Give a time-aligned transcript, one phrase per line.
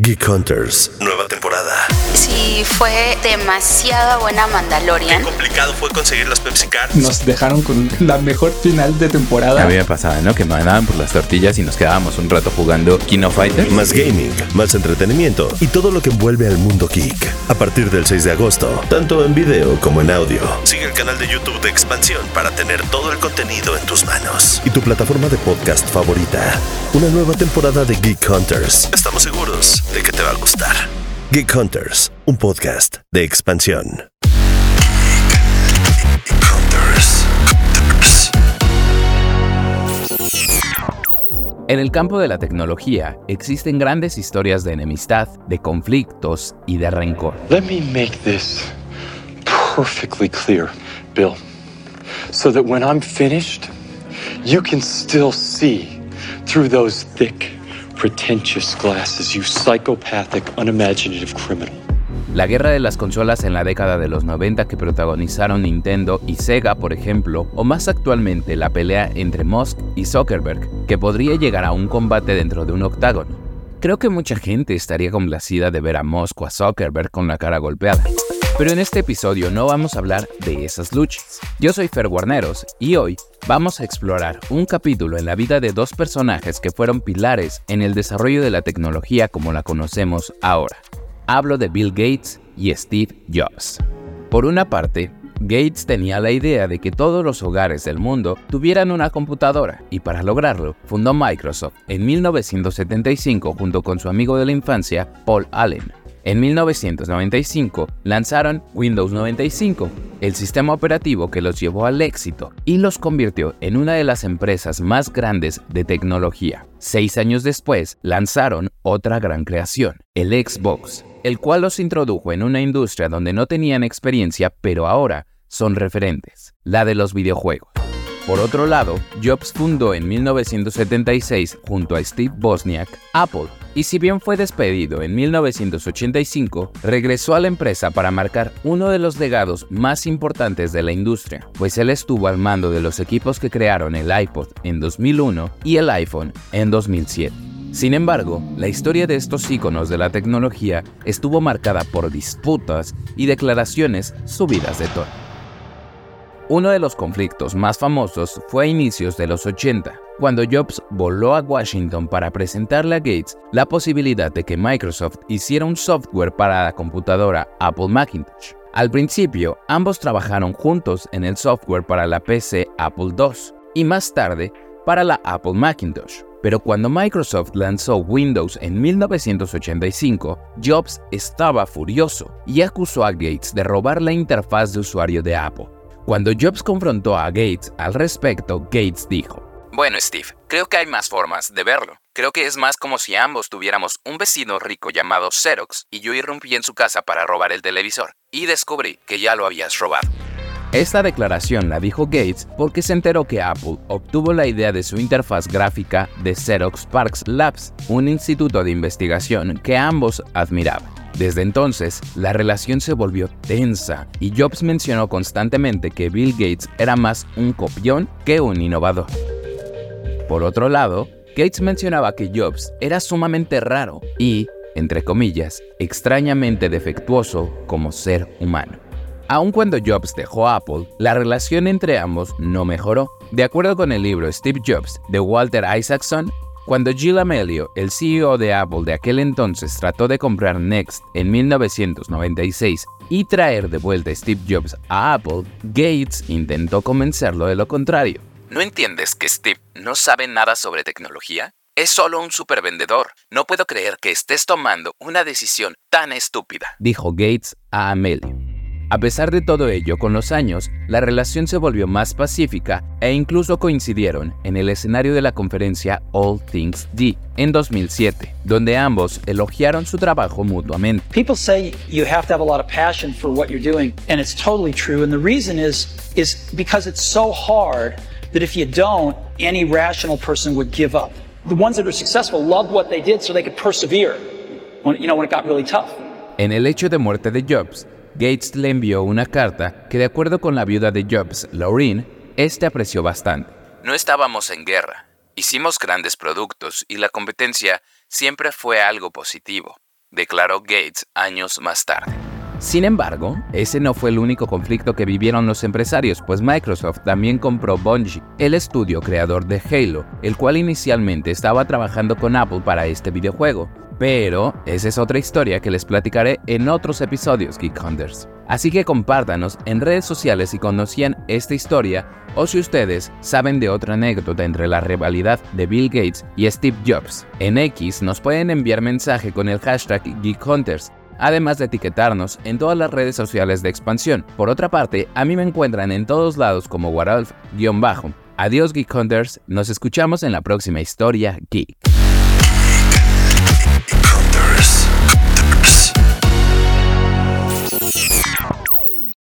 [0.00, 1.17] Geek Hunters, nueva temporada.
[2.18, 5.18] Sí, fue demasiada buena Mandalorian.
[5.18, 6.96] Qué complicado fue conseguir las Pepsi Cards.
[6.96, 9.62] Nos dejaron con la mejor final de temporada.
[9.62, 10.34] A mí me pasaba, ¿no?
[10.34, 13.70] Que me mandaban por las tortillas y nos quedábamos un rato jugando Kino Fighter.
[13.70, 17.32] Más gaming, más entretenimiento y todo lo que envuelve al mundo geek.
[17.50, 20.40] A partir del 6 de agosto, tanto en video como en audio.
[20.64, 24.60] Sigue el canal de YouTube de Expansión para tener todo el contenido en tus manos.
[24.64, 26.60] Y tu plataforma de podcast favorita.
[26.94, 28.88] Una nueva temporada de Geek Hunters.
[28.92, 31.07] Estamos seguros de que te va a gustar.
[31.30, 33.84] Geek Hunters, un podcast de expansión.
[41.68, 46.90] En el campo de la tecnología existen grandes historias de enemistad, de conflictos y de
[46.90, 47.34] rencor.
[47.50, 48.64] Let me make this
[49.76, 50.70] perfectly clear,
[51.14, 51.34] Bill,
[52.30, 53.68] so that when I'm finished,
[54.46, 56.00] you can still see
[56.46, 57.50] through those thick,
[58.04, 61.72] you psychopathic, unimaginative criminal.
[62.34, 66.36] La guerra de las consolas en la década de los 90 que protagonizaron Nintendo y
[66.36, 71.64] Sega, por ejemplo, o más actualmente la pelea entre Musk y Zuckerberg, que podría llegar
[71.64, 73.34] a un combate dentro de un octágono.
[73.80, 77.38] Creo que mucha gente estaría complacida de ver a Musk o a Zuckerberg con la
[77.38, 78.04] cara golpeada.
[78.58, 81.38] Pero en este episodio no vamos a hablar de esas luchas.
[81.60, 85.70] Yo soy Fer Guarneros y hoy vamos a explorar un capítulo en la vida de
[85.70, 90.76] dos personajes que fueron pilares en el desarrollo de la tecnología como la conocemos ahora.
[91.28, 93.78] Hablo de Bill Gates y Steve Jobs.
[94.28, 98.90] Por una parte, Gates tenía la idea de que todos los hogares del mundo tuvieran
[98.90, 104.52] una computadora y para lograrlo fundó Microsoft en 1975 junto con su amigo de la
[104.52, 105.92] infancia, Paul Allen.
[106.28, 109.88] En 1995 lanzaron Windows 95,
[110.20, 114.24] el sistema operativo que los llevó al éxito y los convirtió en una de las
[114.24, 116.66] empresas más grandes de tecnología.
[116.76, 122.60] Seis años después lanzaron otra gran creación, el Xbox, el cual los introdujo en una
[122.60, 127.87] industria donde no tenían experiencia pero ahora son referentes, la de los videojuegos.
[128.28, 134.20] Por otro lado, Jobs fundó en 1976 junto a Steve Wozniak Apple y si bien
[134.20, 140.04] fue despedido en 1985, regresó a la empresa para marcar uno de los legados más
[140.04, 144.12] importantes de la industria, pues él estuvo al mando de los equipos que crearon el
[144.20, 147.34] iPod en 2001 y el iPhone en 2007.
[147.72, 153.24] Sin embargo, la historia de estos íconos de la tecnología estuvo marcada por disputas y
[153.24, 155.27] declaraciones subidas de tono.
[156.50, 161.34] Uno de los conflictos más famosos fue a inicios de los 80, cuando Jobs voló
[161.34, 166.64] a Washington para presentarle a Gates la posibilidad de que Microsoft hiciera un software para
[166.64, 168.54] la computadora Apple Macintosh.
[168.72, 174.14] Al principio, ambos trabajaron juntos en el software para la PC Apple II y más
[174.14, 174.50] tarde
[174.86, 176.22] para la Apple Macintosh.
[176.42, 183.64] Pero cuando Microsoft lanzó Windows en 1985, Jobs estaba furioso y acusó a Gates de
[183.64, 185.77] robar la interfaz de usuario de Apple.
[186.08, 189.42] Cuando Jobs confrontó a Gates al respecto, Gates dijo,
[189.74, 191.98] Bueno, Steve, creo que hay más formas de verlo.
[192.14, 196.14] Creo que es más como si ambos tuviéramos un vecino rico llamado Xerox y yo
[196.14, 200.08] irrumpí en su casa para robar el televisor y descubrí que ya lo habías robado.
[200.72, 204.96] Esta declaración la dijo Gates porque se enteró que Apple obtuvo la idea de su
[204.96, 210.97] interfaz gráfica de Xerox Parks Labs, un instituto de investigación que ambos admiraban.
[211.16, 216.96] Desde entonces, la relación se volvió tensa y Jobs mencionó constantemente que Bill Gates era
[216.96, 219.06] más un copión que un innovador.
[220.28, 227.52] Por otro lado, Gates mencionaba que Jobs era sumamente raro y, entre comillas, extrañamente defectuoso
[227.66, 228.78] como ser humano.
[229.30, 233.10] Aun cuando Jobs dejó Apple, la relación entre ambos no mejoró.
[233.30, 236.32] De acuerdo con el libro Steve Jobs de Walter Isaacson,
[236.68, 241.30] cuando Gil Amelio, el CEO de Apple de aquel entonces, trató de comprar Next en
[241.30, 247.66] 1996 y traer de vuelta a Steve Jobs a Apple, Gates intentó convencerlo de lo
[247.66, 248.20] contrario.
[248.50, 251.52] ¿No entiendes que Steve no sabe nada sobre tecnología?
[251.74, 253.12] Es solo un supervendedor.
[253.30, 258.37] No puedo creer que estés tomando una decisión tan estúpida, dijo Gates a Amelio.
[258.90, 263.12] A pesar de todo ello, con los años, la relación se volvió más pacífica e
[263.12, 269.20] incluso coincidieron en el escenario de la conferencia All Things D en 2007, donde ambos
[269.26, 271.04] elogiaron su trabajo mutuamente.
[271.12, 274.18] People say you have to have a lot of passion for what you're doing, and
[274.18, 275.02] it's totally true.
[275.02, 277.96] And the reason is is because it's so hard
[278.32, 281.12] that if you don't, any rational person would give up.
[281.46, 284.16] The ones that are successful loved what they did so they could persevere.
[284.82, 285.90] When, you know, when it got really tough.
[286.38, 287.86] En el hecho de muerte de Jobs,
[288.18, 292.04] Gates le envió una carta que de acuerdo con la viuda de Jobs, Laureen,
[292.36, 293.52] este apreció bastante.
[293.84, 295.06] No estábamos en guerra.
[295.36, 299.76] Hicimos grandes productos y la competencia siempre fue algo positivo.
[300.10, 302.27] declaró Gates años más tarde.
[302.58, 307.38] Sin embargo, ese no fue el único conflicto que vivieron los empresarios, pues Microsoft también
[307.38, 312.86] compró Bungie, el estudio creador de Halo, el cual inicialmente estaba trabajando con Apple para
[312.86, 313.70] este videojuego.
[314.00, 318.28] Pero esa es otra historia que les platicaré en otros episodios Geek Hunters.
[318.48, 323.68] Así que compártanos en redes sociales si conocían esta historia o si ustedes saben de
[323.68, 327.26] otra anécdota entre la rivalidad de Bill Gates y Steve Jobs.
[327.38, 332.58] En X nos pueden enviar mensaje con el hashtag Geek Hunters además de etiquetarnos en
[332.58, 334.24] todas las redes sociales de expansión.
[334.36, 338.12] Por otra parte, a mí me encuentran en todos lados como Waralf-bajo.
[338.36, 342.07] Adiós Geek Hunters, nos escuchamos en la próxima historia Geek.